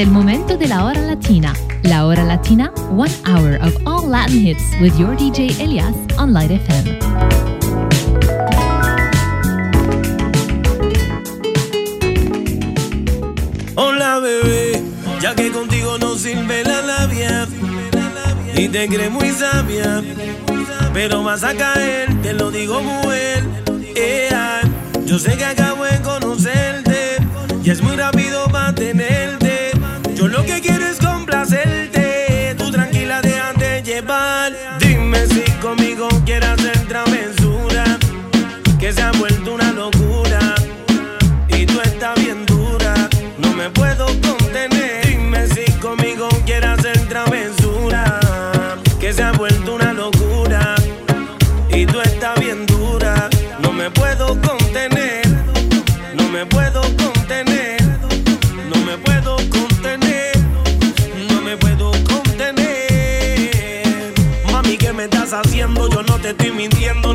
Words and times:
El 0.00 0.10
momento 0.10 0.56
de 0.56 0.66
la 0.66 0.86
hora 0.86 0.98
latina. 1.02 1.52
La 1.82 2.06
hora 2.06 2.24
latina, 2.24 2.72
one 2.88 3.12
hour 3.26 3.58
of 3.60 3.76
all 3.86 4.08
Latin 4.08 4.46
hits 4.46 4.64
with 4.80 4.98
your 4.98 5.14
DJ 5.14 5.60
Elias 5.60 5.94
on 6.16 6.32
Light 6.32 6.50
FM. 6.50 6.98
Hola 13.74 14.20
bebé, 14.20 14.82
ya 15.20 15.34
que 15.34 15.50
contigo 15.50 15.98
no 15.98 16.14
sirve 16.16 16.64
la 16.64 16.80
labia 16.80 17.46
y 18.54 18.68
te 18.68 18.88
crees 18.88 19.10
muy 19.10 19.28
sabia, 19.32 20.02
pero 20.94 21.22
vas 21.22 21.44
a 21.44 21.54
caer, 21.54 22.08
te 22.22 22.32
lo 22.32 22.50
digo 22.50 22.80
muy 22.80 23.16
bien. 23.16 25.04
yo 25.04 25.18
sé 25.18 25.36
que 25.36 25.44
acabo 25.44 25.84
de 25.84 26.00
conocerte 26.00 27.16
y 27.62 27.68
es 27.68 27.82
muy 27.82 27.96
rápido 27.96 28.29
que 38.90 38.96
se 38.96 39.02
ha 39.02 39.12
vuelto 39.12 39.54
una 39.54 39.70
locura 39.70 40.40
y 41.46 41.64
tú 41.64 41.80
estás 41.80 42.12
bien 42.16 42.44
dura, 42.44 42.92
no 43.38 43.52
me 43.54 43.70
puedo 43.70 44.06
contener. 44.20 45.06
Dime 45.06 45.46
si 45.46 45.70
conmigo 45.74 46.28
quieras 46.44 46.80
hacer 46.80 46.98
travesura, 47.08 48.18
que 48.98 49.12
se 49.12 49.22
ha 49.22 49.30
vuelto 49.30 49.76
una 49.76 49.92
locura 49.92 50.74
y 51.68 51.86
tú 51.86 52.00
estás 52.00 52.40
bien 52.40 52.66
dura, 52.66 53.30
no 53.60 53.70
me 53.70 53.92
puedo 53.92 54.26
contener, 54.40 55.24
no 56.16 56.28
me 56.28 56.44
puedo 56.46 56.80
contener, 56.96 57.80
no 58.66 58.76
me 58.84 58.98
puedo 58.98 59.36
contener, 59.50 60.36
no 61.28 61.40
me 61.42 61.56
puedo 61.56 61.92
contener. 62.12 62.72
Mami, 64.50 64.76
¿qué 64.76 64.92
me 64.92 65.04
estás 65.04 65.32
haciendo? 65.32 65.88
Yo 65.88 66.02
no 66.02 66.18
te 66.18 66.30
estoy 66.30 66.50
mintiendo, 66.50 67.14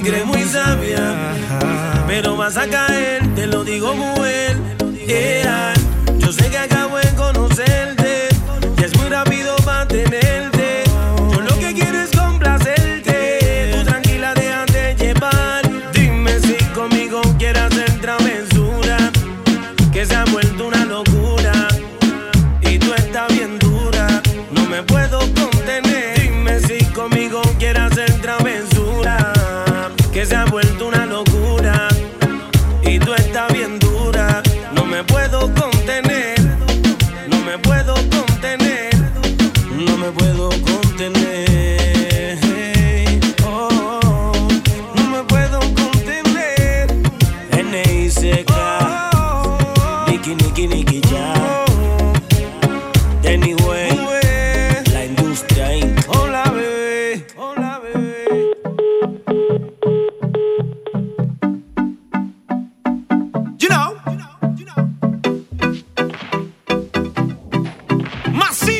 crees 0.00 0.26
muy 0.26 0.42
sabia, 0.44 1.34
pero 2.06 2.36
vas 2.36 2.56
a 2.56 2.66
caer, 2.68 3.22
te 3.34 3.46
lo 3.46 3.64
digo 3.64 3.92
bien. 3.94 4.78
Yeah. 5.06 5.72
Yo 6.18 6.32
sé 6.32 6.48
que 6.50 6.58
acabo 6.58 6.97
Masivo. 68.48 68.77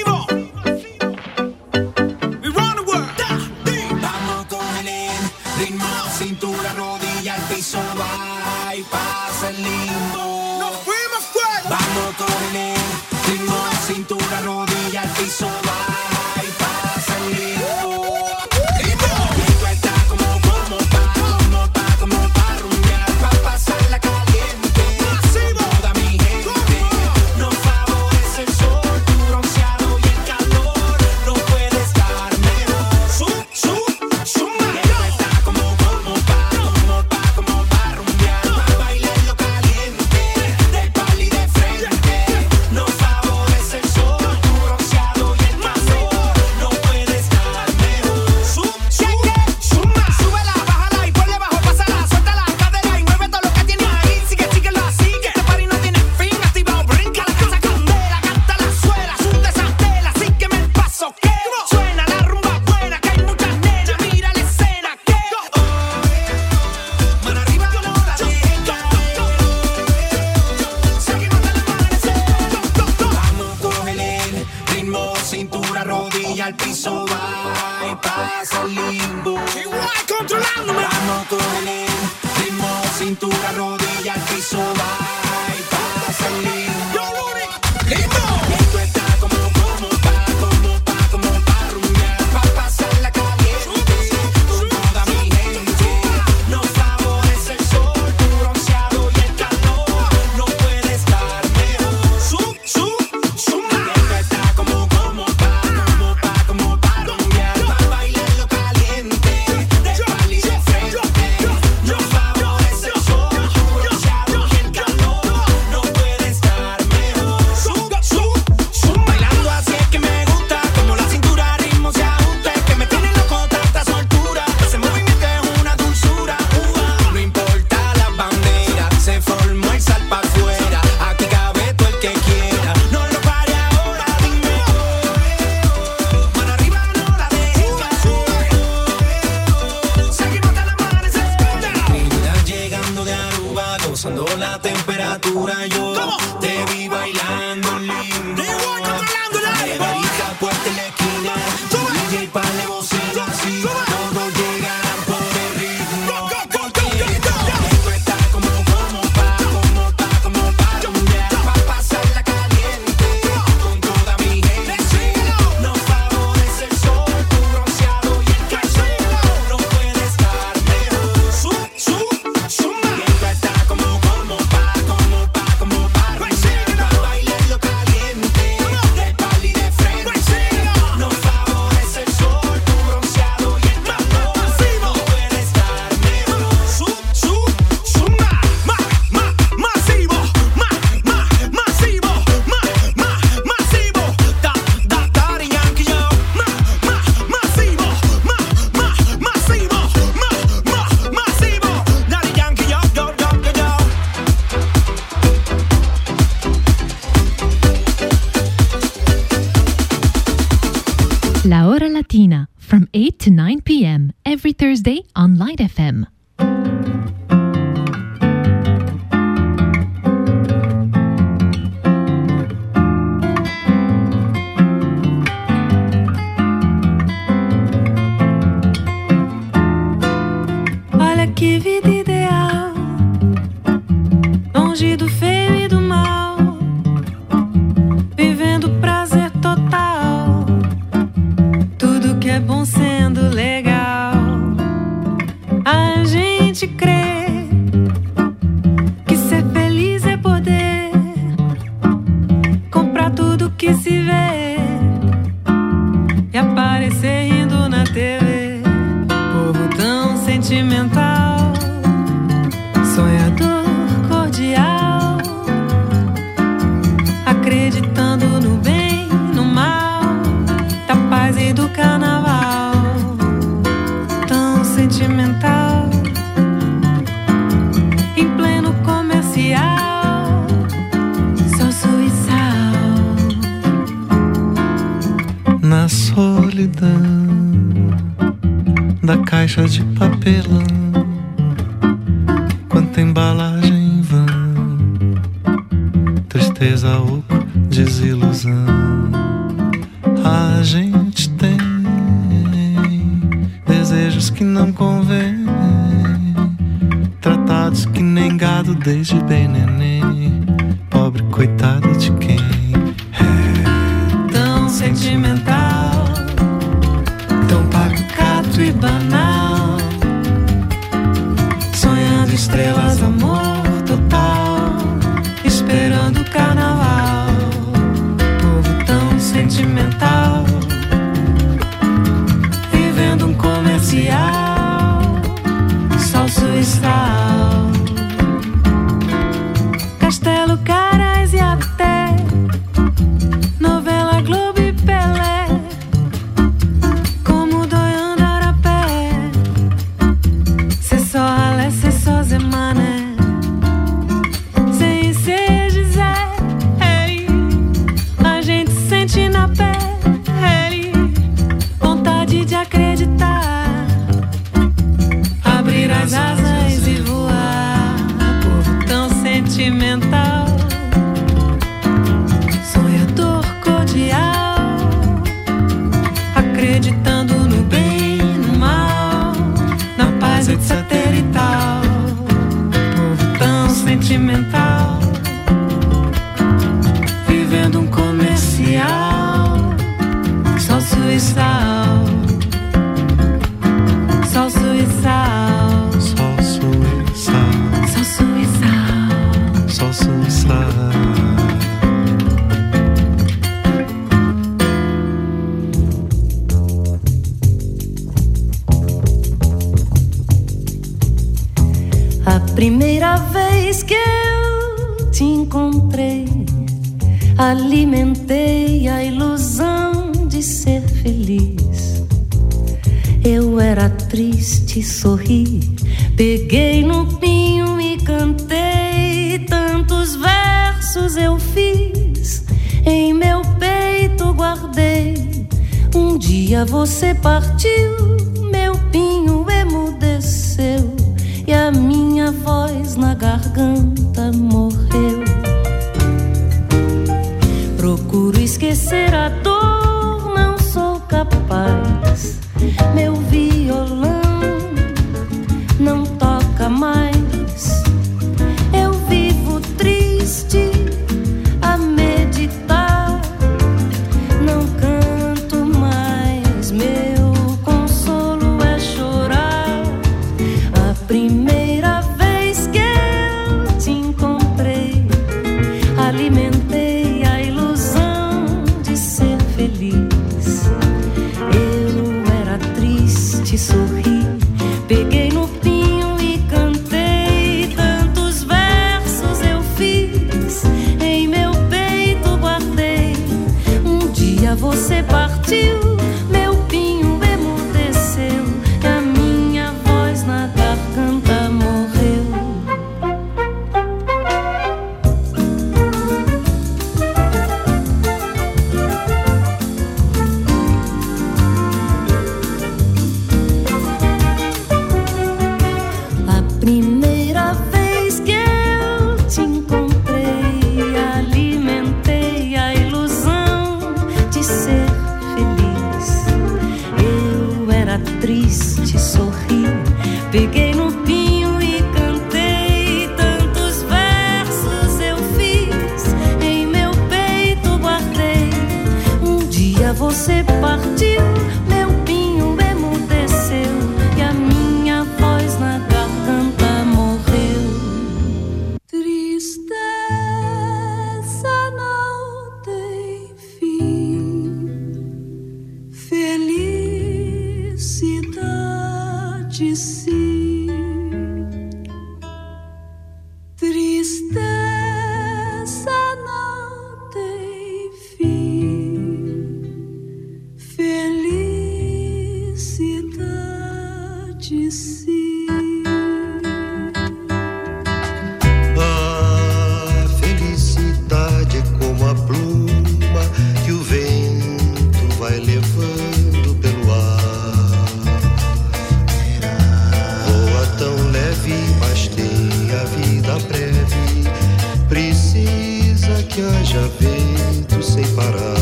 sem 597.82 598.06
parar. 598.08 598.54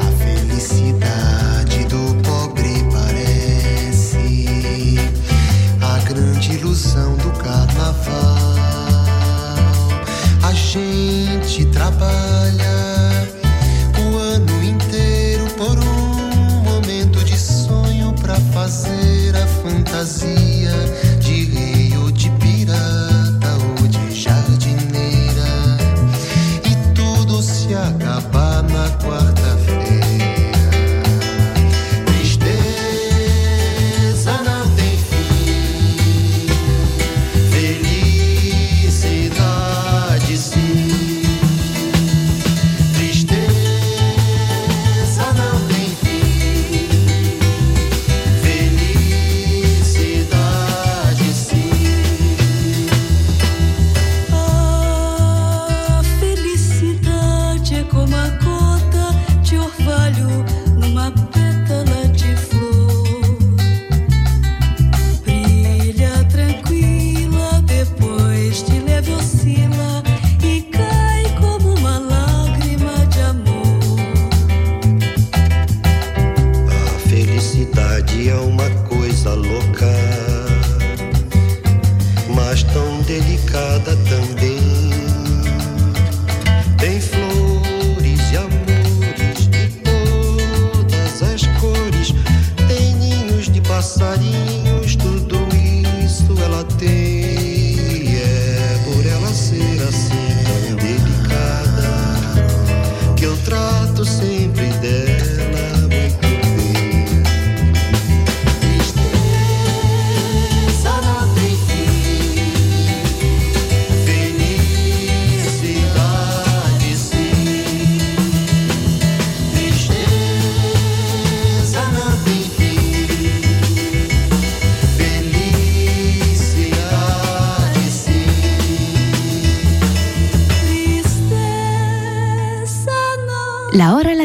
A 0.00 0.12
felicidade 0.18 1.84
do 1.84 2.14
pobre 2.22 2.84
parece 2.92 4.98
a 5.80 5.98
grande 6.08 6.52
ilusão 6.52 7.16
do 7.16 7.30
carnaval. 7.38 8.36
A 10.42 10.52
gente 10.52 11.64
trabalha 11.66 13.28
o 13.98 14.18
ano 14.18 14.64
inteiro 14.64 15.46
por 15.56 15.78
um 15.78 16.62
momento 16.62 17.24
de 17.24 17.38
sonho 17.38 18.12
para 18.20 18.36
fazer 18.52 19.34
a 19.36 19.46
fantasia 19.46 20.55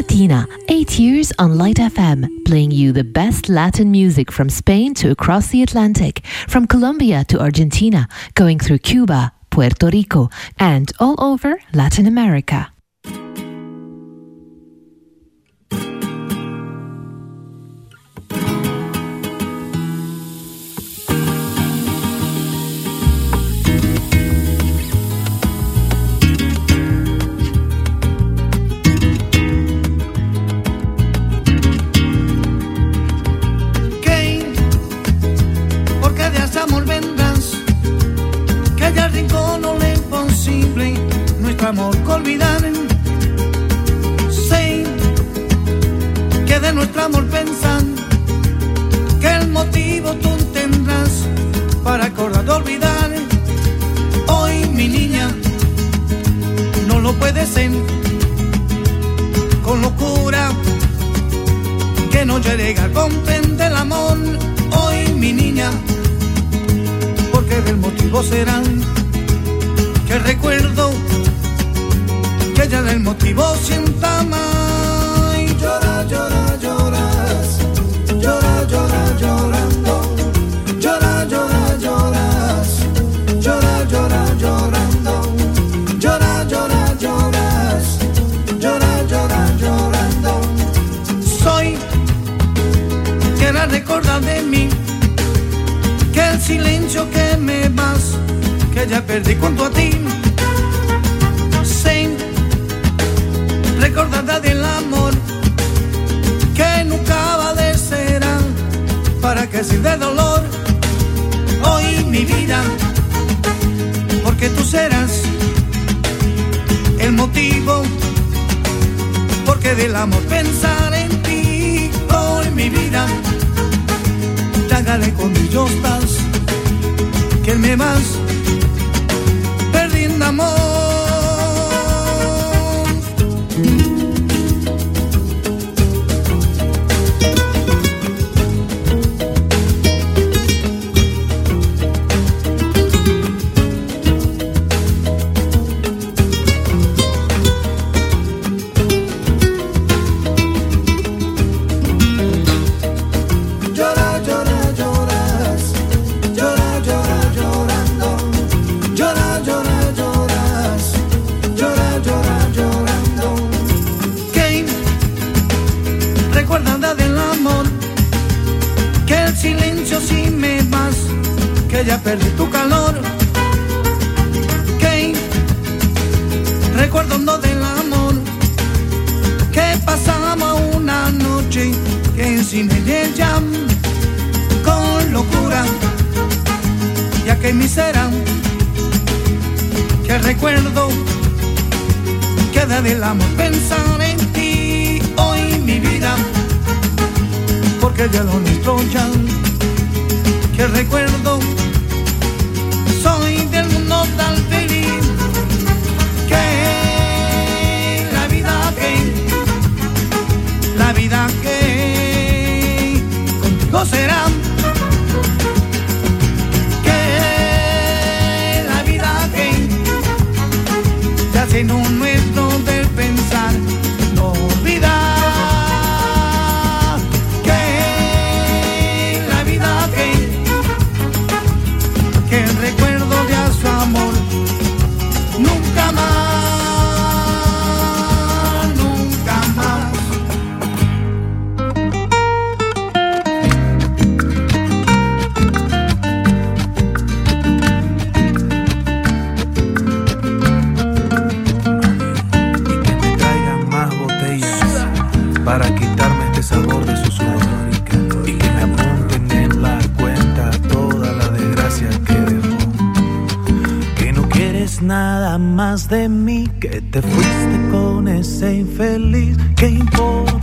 Latina, 0.02 0.48
eight 0.68 0.98
years 0.98 1.32
on 1.38 1.60
Light 1.60 1.76
FM, 1.76 2.44
playing 2.44 2.72
you 2.72 2.92
the 2.92 3.04
best 3.04 3.50
Latin 3.50 3.92
music 3.92 4.32
from 4.32 4.50
Spain 4.50 4.96
to 4.96 5.12
across 5.12 5.50
the 5.50 5.62
Atlantic, 5.62 6.26
from 6.48 6.66
Colombia 6.66 7.24
to 7.26 7.40
Argentina, 7.40 8.08
going 8.34 8.58
through 8.58 8.80
Cuba, 8.80 9.32
Puerto 9.52 9.92
Rico, 9.92 10.32
and 10.58 10.92
all 11.00 11.24
over 11.24 11.62
Latin 11.72 12.08
America. 12.08 12.74
del 119.76 119.96
amor 119.96 120.22
pensar 120.24 120.94
en 120.94 121.10
ti 121.24 121.90
hoy 122.14 122.50
mi 122.52 122.70
vida. 122.70 123.06
Tagare 124.68 125.14
con 125.14 125.34
yo 125.50 125.66
estás, 125.68 126.18
que 127.44 127.56
me 127.56 127.78
más 127.78 128.02
perdiendo 129.72 130.26
amor. 130.26 130.81
en 221.54 221.72
un 221.72 221.82
momento 221.84 222.41
de 265.72 266.10
mí 266.10 266.50
que 266.60 266.82
te 266.82 267.02
fuiste 267.02 267.70
con 267.72 268.06
ese 268.10 268.56
infeliz. 268.56 269.38
¿Qué 269.56 269.70
importa? 269.70 270.41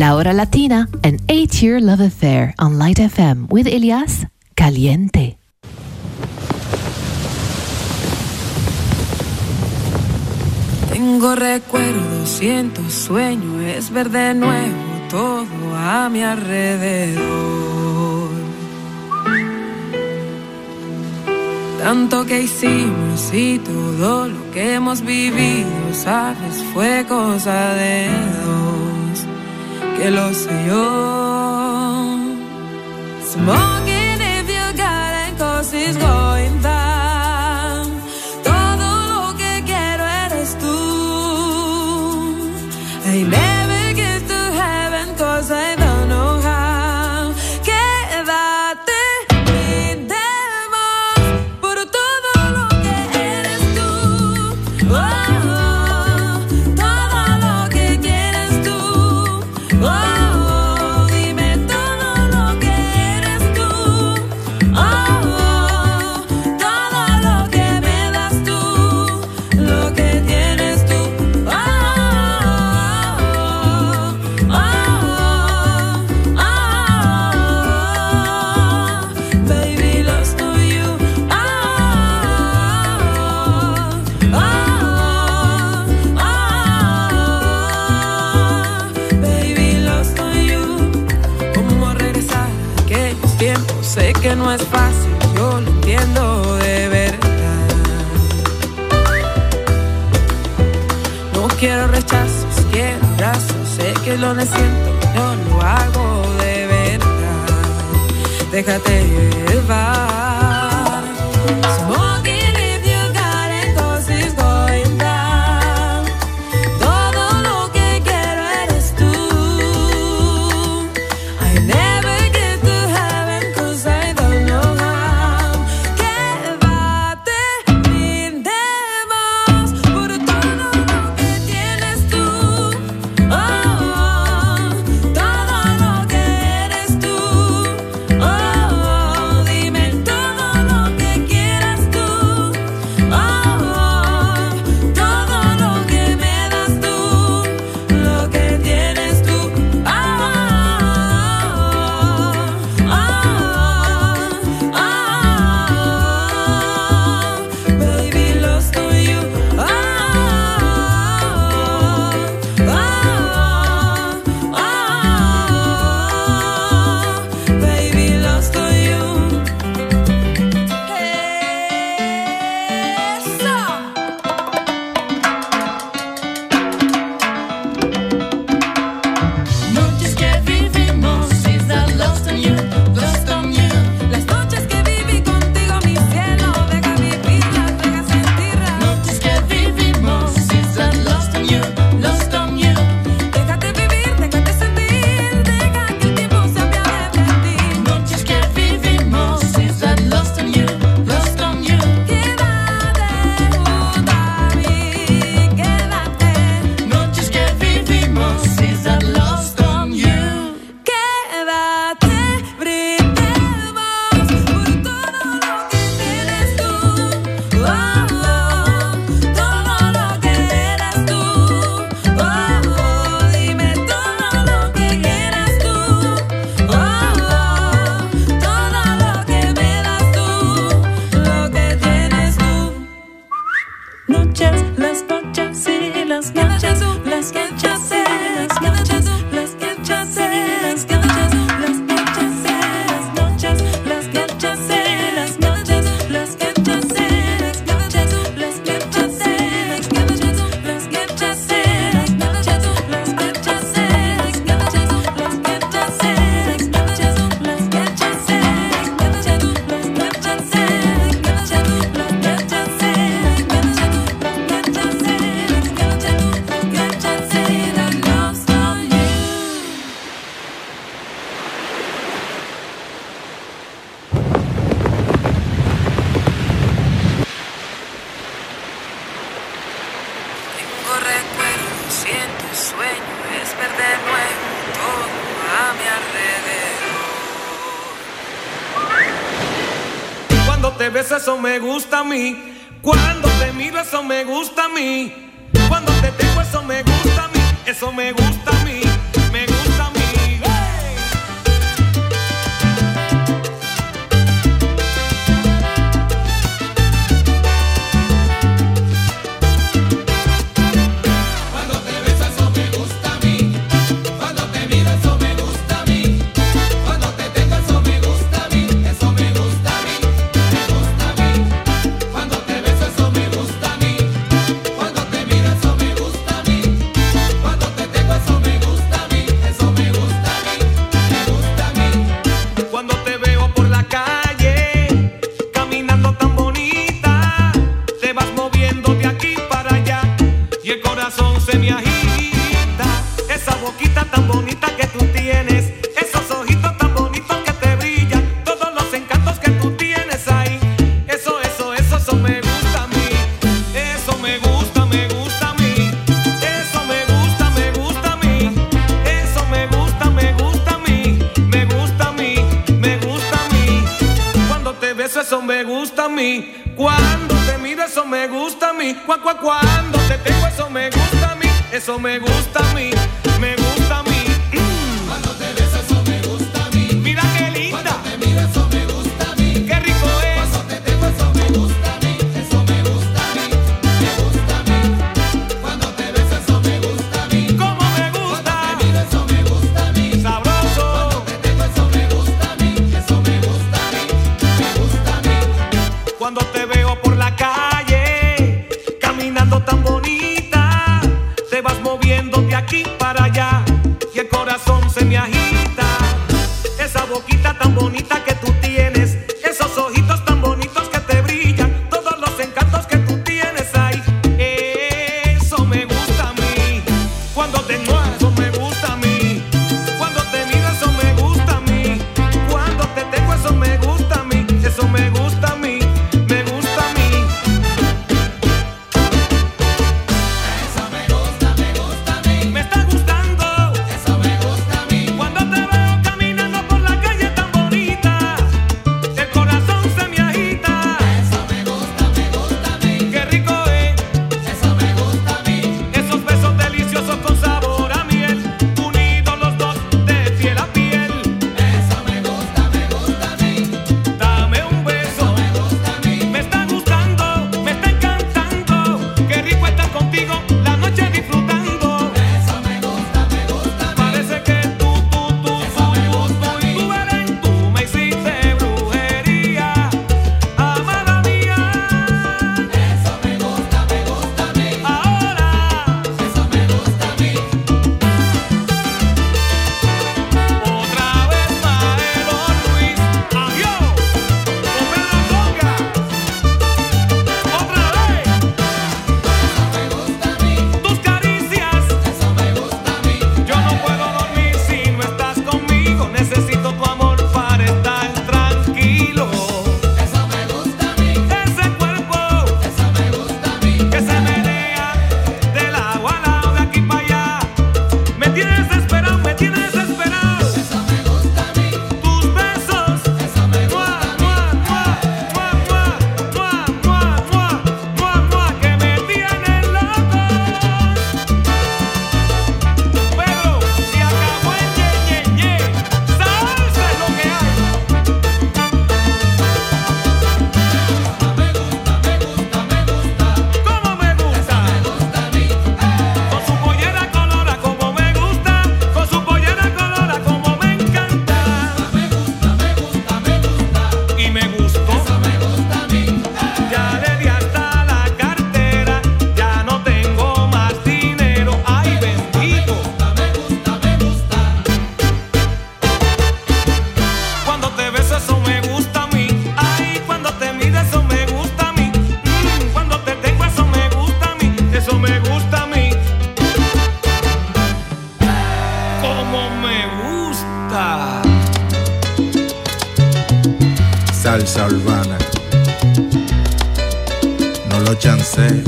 La 0.00 0.16
Hora 0.16 0.32
Latina, 0.32 0.88
an 1.04 1.18
eight 1.28 1.60
year 1.60 1.78
love 1.78 2.00
affair 2.00 2.54
on 2.58 2.78
Light 2.78 2.98
FM 2.98 3.48
with 3.50 3.66
Elias 3.66 4.26
Caliente. 4.54 5.36
Tengo 10.90 11.34
recuerdos, 11.34 12.30
siento 12.30 12.80
sueño, 12.88 13.60
es 13.60 13.90
ver 13.90 14.08
de 14.08 14.32
nuevo 14.32 14.74
todo 15.10 15.76
a 15.76 16.08
mi 16.08 16.22
alrededor. 16.22 17.20
Tanto 21.82 22.24
que 22.24 22.40
hicimos 22.40 23.30
y 23.34 23.58
todo 23.58 24.28
lo 24.28 24.50
que 24.52 24.76
hemos 24.76 25.02
vivido, 25.02 25.92
sabes, 25.92 26.64
fue 26.72 27.04
cosa 27.06 27.74
de 27.74 28.08
dos. 28.46 28.69
que 30.00 30.10
lo 30.10 30.32
sé 30.32 30.54
yo. 30.66 30.82
Smoking 33.32 34.20
if 34.36 34.48
you 34.56 34.66
got 34.76 35.12
it, 35.28 35.38
cause 35.38 35.74
it's 35.74 35.96
gold. 35.98 36.19
Sé 94.10 94.20
que 94.22 94.34
no 94.34 94.50
es 94.50 94.60
fácil, 94.64 95.14
yo 95.36 95.52
lo 95.52 95.58
entiendo 95.58 96.56
de 96.56 96.88
verdad. 96.88 97.68
No 101.32 101.46
quiero 101.60 101.86
rechazos, 101.86 102.66
quiero 102.72 103.06
abrazos. 103.14 103.68
Sé 103.76 103.94
que 104.04 104.18
lo 104.18 104.34
siento, 104.34 104.90
yo 105.14 105.36
lo 105.48 105.62
hago 105.62 106.24
de 106.42 106.66
verdad. 106.66 108.50
Déjate 108.50 109.04
llevar. 109.48 110.09
eso 291.20 291.36
me 291.36 291.58
gusta 291.58 291.98
a 291.98 292.04
mí. 292.04 292.34
Cuando 292.80 293.28
te 293.40 293.52
miro, 293.52 293.78
eso 293.78 294.02
me 294.02 294.24
gusta 294.24 294.64
a 294.64 294.68
mí. 294.70 295.12
Cuando 295.68 295.92
te 296.00 296.10
tengo, 296.12 296.40
eso 296.40 296.62
me 296.62 296.82
gusta 296.82 297.24
a 297.24 297.28
mí. 297.28 297.40
Eso 297.66 297.92
me 297.92 298.12
gusta. 298.12 298.39
me 372.00 372.18
gusta. 372.18 372.29
Salsa 574.22 574.66
urbana. 574.66 575.18
No 577.68 577.80
lo 577.80 577.94
chancé. 577.94 578.62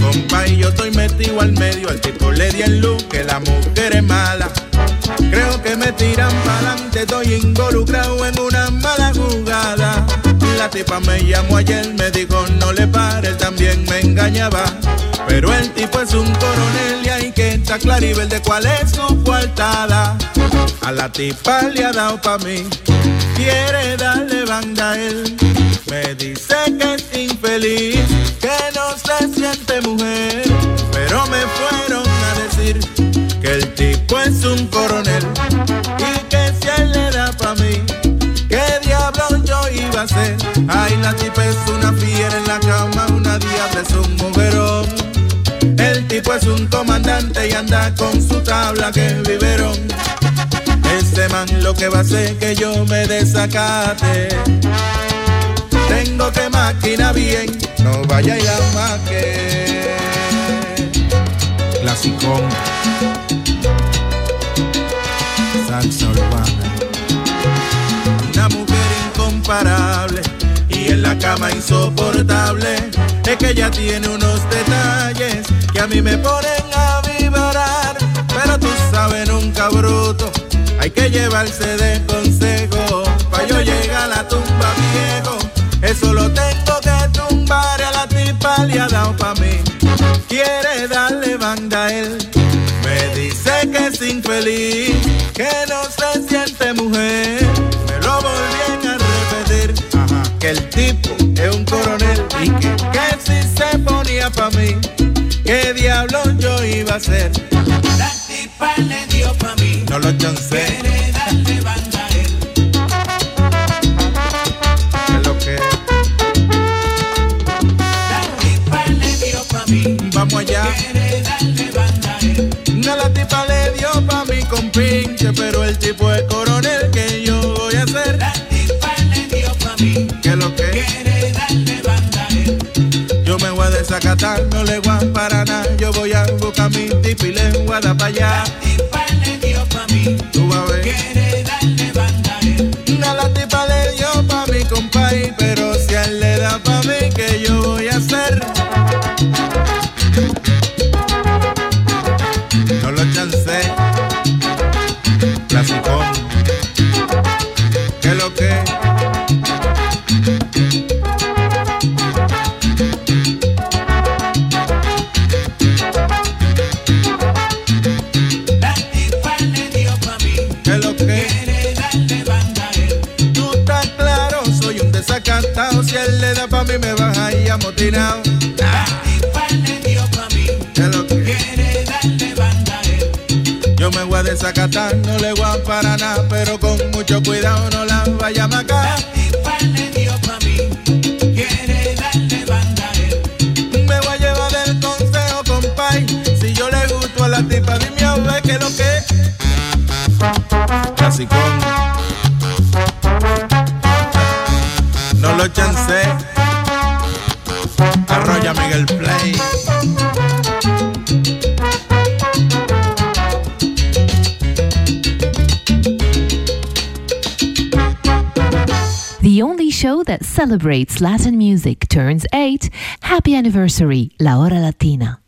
Compa, 0.00 0.46
y 0.46 0.58
yo 0.58 0.68
estoy 0.68 0.92
metido 0.92 1.40
al 1.40 1.52
medio. 1.52 1.88
Al 1.88 2.00
tipo 2.00 2.30
le 2.30 2.50
di 2.52 2.62
el 2.62 2.80
luz 2.80 3.02
que 3.04 3.24
la 3.24 3.40
mujer 3.40 3.96
es 3.96 4.02
mala. 4.04 4.48
Creo 5.30 5.60
que 5.62 5.74
me 5.74 5.90
tiran 5.92 6.32
pa'lante. 6.44 7.00
Estoy 7.00 7.34
involucrado 7.34 8.24
en 8.24 8.38
una 8.38 8.70
mala 8.70 9.12
jugada. 9.12 10.06
La 10.58 10.70
tipa 10.70 11.00
me 11.00 11.24
llamó 11.24 11.56
ayer, 11.56 11.92
me 11.94 12.08
dijo 12.12 12.46
no 12.60 12.72
le 12.72 12.86
pares, 12.86 13.36
también 13.36 13.84
me 13.86 13.98
engañaba. 13.98 14.62
Pero 15.34 15.50
el 15.54 15.70
tipo 15.70 15.98
es 15.98 16.12
un 16.12 16.30
coronel 16.34 17.06
y 17.06 17.08
hay 17.08 17.32
que 17.32 17.54
estar 17.54 17.80
claribel 17.80 18.28
de 18.28 18.42
cuál 18.42 18.66
es 18.66 18.90
su 18.90 19.24
coartada. 19.24 20.14
A 20.82 20.92
la 20.92 21.10
tipa 21.10 21.62
le 21.62 21.86
ha 21.86 21.90
dado 21.90 22.20
pa' 22.20 22.36
mí, 22.36 22.68
quiere 23.34 23.96
darle 23.96 24.44
banda 24.44 24.90
a 24.90 24.94
él. 24.94 25.34
Me 25.90 26.14
dice 26.16 26.54
que 26.78 26.94
es 26.96 27.04
infeliz, 27.16 28.04
que 28.42 28.58
no 28.74 28.92
se 28.92 29.34
siente 29.34 29.80
mujer. 29.80 30.42
Pero 30.92 31.26
me 31.28 31.40
fueron 31.56 32.04
a 32.06 32.34
decir 32.38 32.78
que 33.40 33.54
el 33.54 33.72
tipo 33.72 34.20
es 34.20 34.44
un 34.44 34.66
coronel 34.66 35.26
y 35.98 36.18
que 36.28 36.52
si 36.60 36.68
él 36.78 36.92
le 36.92 37.10
da 37.10 37.32
pa' 37.32 37.54
mí, 37.54 37.80
¿qué 38.50 38.64
diablo 38.84 39.42
yo 39.42 39.62
iba 39.70 40.02
a 40.02 40.04
hacer? 40.04 40.36
Ay, 40.68 40.94
la 41.00 41.14
tipa 41.14 41.42
es 41.42 41.56
una 41.68 41.90
fiera 41.94 42.36
en 42.36 42.46
la 42.46 42.60
cama, 42.60 43.06
una 43.16 43.38
diabla 43.38 43.80
es 43.80 43.94
un 43.94 44.31
tipo 46.22 46.34
es 46.34 46.44
un 46.44 46.66
comandante 46.66 47.48
y 47.48 47.52
anda 47.52 47.92
con 47.94 48.12
su 48.20 48.40
tabla 48.42 48.92
que 48.92 49.14
viveron. 49.26 49.76
Ese 50.98 51.28
man 51.28 51.46
lo 51.62 51.74
que 51.74 51.88
va 51.88 51.98
a 51.98 52.00
hacer 52.02 52.36
que 52.38 52.54
yo 52.54 52.84
me 52.86 53.06
desacate. 53.06 54.28
Tengo 55.88 56.30
que 56.32 56.48
máquina 56.50 57.12
bien, 57.12 57.46
no 57.82 58.02
vaya 58.02 58.38
y 58.38 58.42
la 58.42 58.58
maque. 58.74 59.96
Clasicón. 61.80 62.48
Salsa 65.68 66.06
urbana. 66.06 66.74
Una 68.32 68.48
mujer 68.48 68.76
incomparable 69.06 70.31
en 70.92 71.02
la 71.02 71.16
cama 71.18 71.50
insoportable. 71.50 72.90
Es 73.26 73.36
que 73.36 73.50
ella 73.50 73.70
tiene 73.70 74.06
unos 74.08 74.40
detalles 74.50 75.46
que 75.72 75.80
a 75.80 75.86
mí 75.86 76.02
me 76.02 76.18
ponen 76.18 76.64
a 76.74 77.00
vibrar. 77.00 77.96
Pero 78.28 78.58
tú 78.58 78.68
sabes, 78.90 79.28
nunca 79.28 79.68
bruto. 79.68 80.30
Hay 80.78 80.90
que 80.90 81.10
llevarse 81.10 81.76
de 81.76 82.04
consejo. 82.06 83.04
Pa' 83.30 83.46
yo 83.46 83.60
llegar 83.60 84.04
a 84.04 84.06
la 84.08 84.28
tumba 84.28 84.68
viejo. 84.92 85.38
Eso 85.80 86.12
lo 86.12 86.30
tengo 86.30 86.74
que 86.82 87.18
tumbar 87.18 87.82
a 87.82 87.90
la 87.90 88.06
tipa 88.06 88.64
le 88.66 88.80
ha 88.80 88.88
dado 88.88 89.16
pa' 89.16 89.34
mí. 89.34 89.60
Quiere 90.28 90.88
darle 90.88 91.36
banda 91.36 91.86
a 91.86 91.92
él. 91.92 92.18
Me 92.84 93.14
dice 93.14 93.52
que 93.72 93.86
es 93.86 94.02
infeliz, 94.02 94.96
que 95.32 95.50
no 95.68 95.82
se 95.84 96.28
siente 96.28 96.74
mujer. 96.74 97.41
El 100.52 100.68
tipo 100.68 101.08
es 101.40 101.56
un 101.56 101.64
coronel 101.64 102.22
y 102.42 102.50
que, 102.60 102.76
que 102.76 103.06
si 103.24 103.42
se 103.56 103.78
ponía 103.78 104.28
pa' 104.30 104.50
mí, 104.50 104.76
¿qué 105.44 105.72
diablo 105.72 106.20
yo 106.38 106.62
iba 106.64 106.92
a 106.92 106.96
hacer? 106.96 107.30
La 107.98 108.10
tipa 108.26 108.74
le 108.76 109.06
dio 109.06 109.32
pa' 109.34 109.54
mí. 109.56 109.82
No 109.88 109.98
lo 109.98 110.12
chancé. 110.18 110.64
Quiere 110.66 111.12
darle 111.12 111.60
banda 111.62 112.04
a 112.04 112.08
él. 112.20 112.32
Es 115.08 115.26
lo 115.26 115.38
que 115.38 115.56
La 118.12 118.20
tipa 118.42 118.84
le 118.88 119.16
dio 119.24 119.42
pa' 119.44 119.64
mí. 119.68 119.96
vamos 120.14 120.34
allá. 120.34 120.64
Quiere 120.76 121.22
darle 121.22 121.70
banda 121.70 122.14
a 122.14 122.18
él. 122.20 122.50
No 122.74 122.96
la 122.96 123.08
tipa 123.10 123.46
le 123.46 123.72
dio 123.78 124.06
pa' 124.06 124.24
mí 124.26 124.42
con 124.50 124.70
pinche, 124.70 125.32
pero 125.32 125.64
el 125.64 125.78
tipo 125.78 126.12
es 126.12 126.22
coronel 126.24 126.51
y 137.82 137.88
le 137.88 137.90
voy 137.90 137.90
a 137.90 137.94
dar 137.94 137.96
pa' 137.96 138.06
allá. 138.06 138.61
Celebrates 220.42 221.00
Latin 221.00 221.38
music 221.38 221.86
turns 221.86 222.26
8. 222.32 222.68
Happy 223.02 223.36
anniversary, 223.36 224.10
La 224.18 224.38
Hora 224.38 224.58
Latina. 224.58 225.21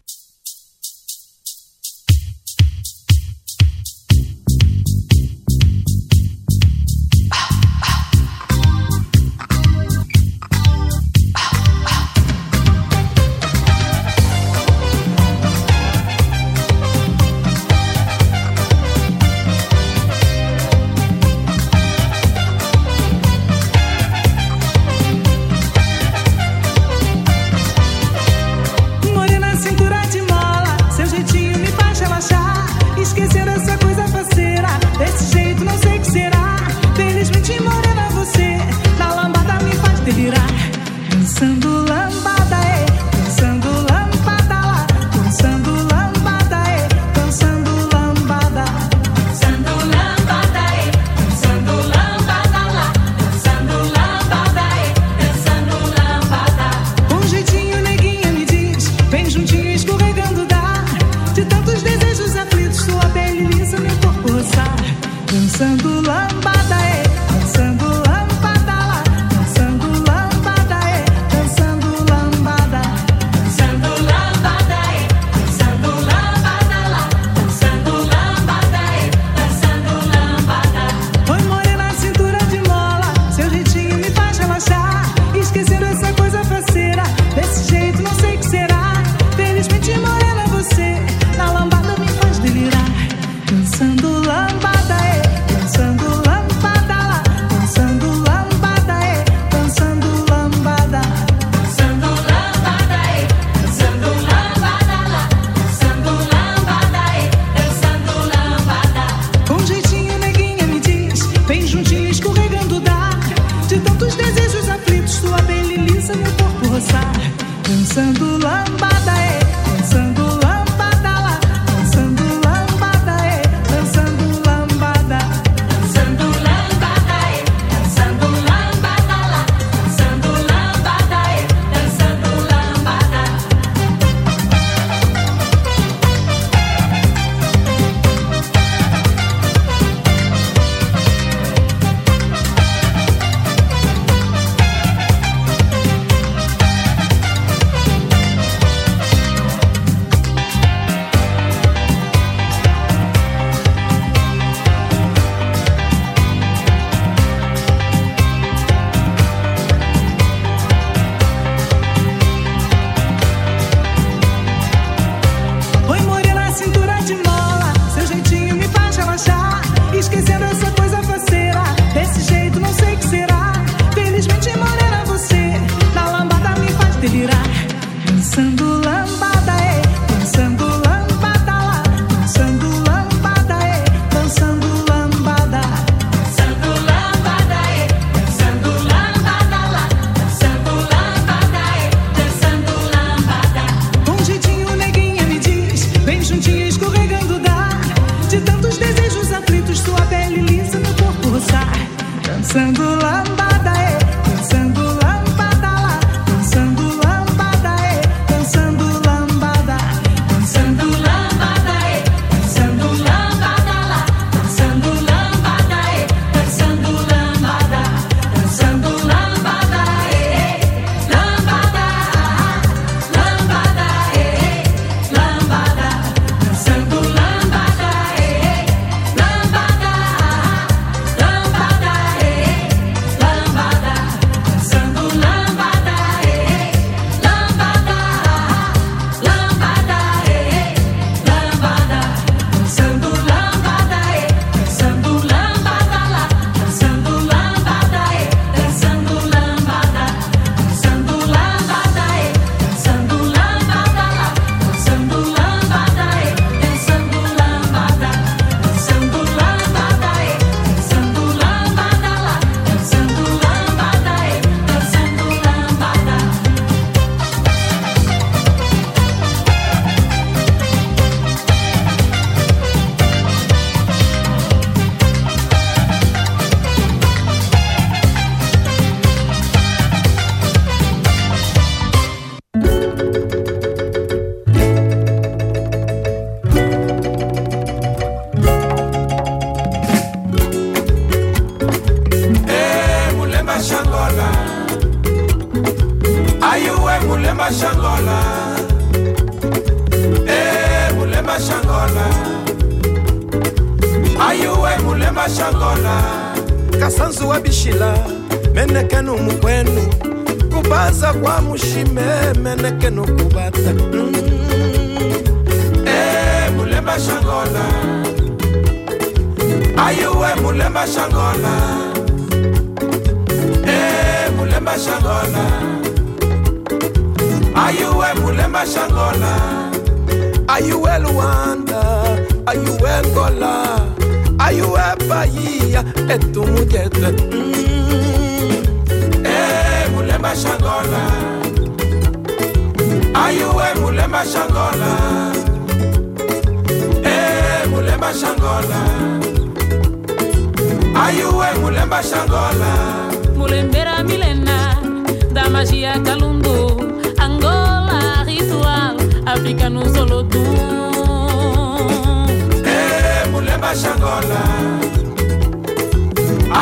mulemba 363.74 363.82
xangola 363.82 364.42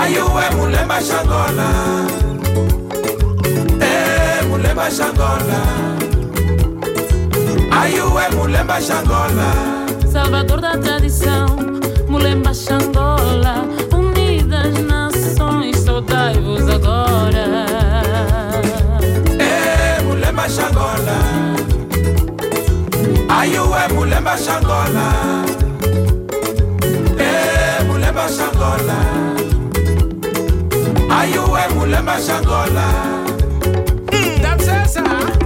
ayuwe 0.00 0.44
eh, 0.44 0.56
mulemba 0.56 0.98
xangola 1.00 1.68
e 3.80 4.44
mulemba 4.48 4.90
xangola 4.90 5.60
ayuwe 7.80 8.22
mulemba 8.36 8.80
xangola 8.80 9.48
salvador 10.10 10.60
da 10.60 10.78
tradição 10.78 11.48
mulemba 12.08 12.54
xangola 12.54 13.54
unidas 13.92 14.72
nações 14.84 15.76
soltai-vos 15.84 16.66
agora. 16.68 17.46
E 19.38 20.02
mulemba 20.02 20.48
xangola 20.48 21.18
ayuwe 23.28 23.88
mulher 23.92 24.22
xangola 24.38 25.51
kulemba 31.92 32.18
shangola 32.20 32.86
mm, 34.12 34.42
that's 34.42 34.66
it, 34.66 34.88
sir. 34.88 35.41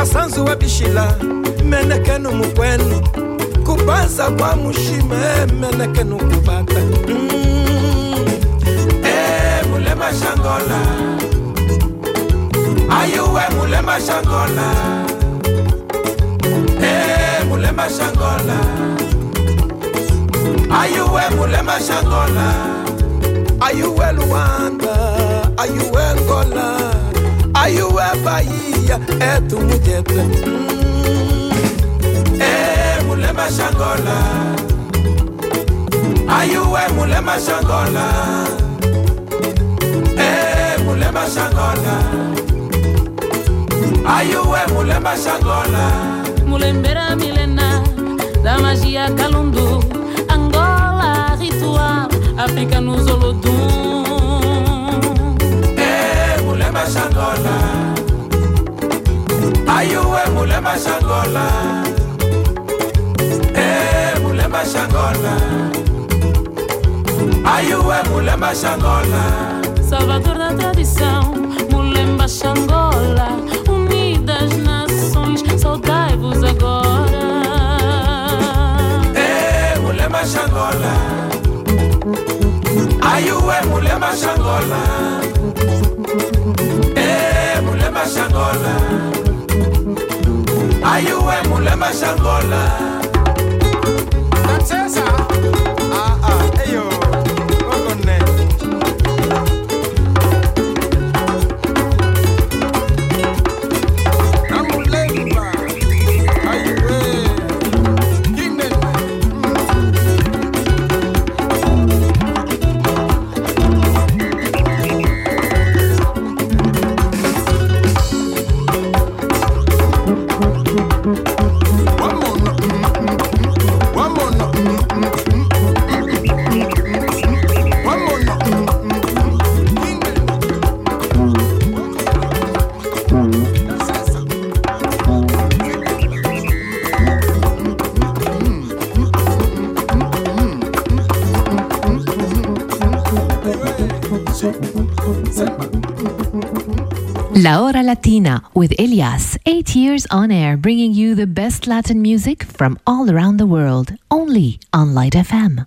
kasanzu 0.00 0.48
ebishila 0.52 1.14
menekenu 1.64 2.30
mukwenu 2.32 3.00
kubanza 3.64 4.30
kwa 4.30 4.56
mushima 4.56 5.16
menekenu 5.60 6.16
kubata. 6.16 6.80
Mm. 7.08 8.14
Eh, 9.04 9.66
mulema 9.70 10.04
shangola. 10.20 10.80
Ayuwe 13.00 13.42
mulema 13.56 14.00
shangola? 14.00 14.68
Eh, 16.82 17.46
mulema 17.48 17.88
shangola. 17.90 18.58
Ayuwe 20.80 21.22
mulema 21.36 21.80
shangola? 21.80 22.54
Ayuwe 23.60 24.12
luwanda 24.12 24.94
ayuwe 25.56 26.02
ngola 26.20 27.00
Aí 27.60 27.82
o 27.82 28.00
é 28.00 28.16
Bahia, 28.16 28.98
é 29.20 29.38
tu 29.42 29.60
mulher 29.60 30.02
hum, 30.46 31.50
É 32.40 33.02
mulher 33.02 33.34
machangola 33.34 34.16
Aí 36.26 36.56
o 36.56 36.74
é 36.74 36.88
mulher 36.88 37.20
machangola 37.20 38.08
É 40.16 40.78
mulher 40.84 41.12
machangola 41.12 41.98
Aí 44.06 44.34
o 44.34 44.56
é 44.56 44.66
mulher 44.72 45.00
machangola 45.00 45.92
Mulembera 46.46 47.14
milena 47.14 47.82
Da 48.42 48.58
magia 48.58 49.10
calundu. 49.10 49.80
Angola, 50.32 51.36
ritual 51.38 52.08
África 52.38 52.80
no 52.80 52.94
olodum 52.94 53.59
shangola 57.20 57.56
ayuwe 59.76 60.20
mulher 60.34 60.62
shangola 60.84 61.46
eh 63.54 64.14
mulemba 64.22 64.64
shangola 64.64 65.34
ayuwe 67.54 67.96
eh, 67.96 68.08
mulemba 68.10 68.54
shangola 68.54 69.22
eh, 69.76 69.82
salvador 69.90 70.38
da 70.38 70.54
tradição 70.54 71.22
mulemba 71.70 72.26
shangola 72.28 73.28
unidas 73.68 74.50
nações 74.68 75.40
saudai-vos 75.60 76.42
agora. 76.42 77.26
Eh 79.14 79.78
mulemba 79.82 80.24
shangola 80.32 80.94
ayuwe 83.12 83.54
eh, 83.60 83.66
mulemba 83.66 84.10
shangola 84.16 84.80
eh, 86.96 87.09
mashangola. 88.00 88.74
Ayo 90.92 91.16
we 91.26 91.36
mulema 91.48 91.92
shangola 91.92 92.62
Latina 147.90 148.40
with 148.54 148.72
Elias. 148.78 149.36
Eight 149.46 149.74
years 149.74 150.06
on 150.12 150.30
air, 150.30 150.56
bringing 150.56 150.92
you 150.94 151.16
the 151.16 151.26
best 151.26 151.66
Latin 151.66 152.00
music 152.00 152.44
from 152.44 152.78
all 152.86 153.10
around 153.10 153.38
the 153.38 153.48
world, 153.56 153.92
only 154.12 154.60
on 154.72 154.94
Light 154.94 155.14
FM. 155.14 155.66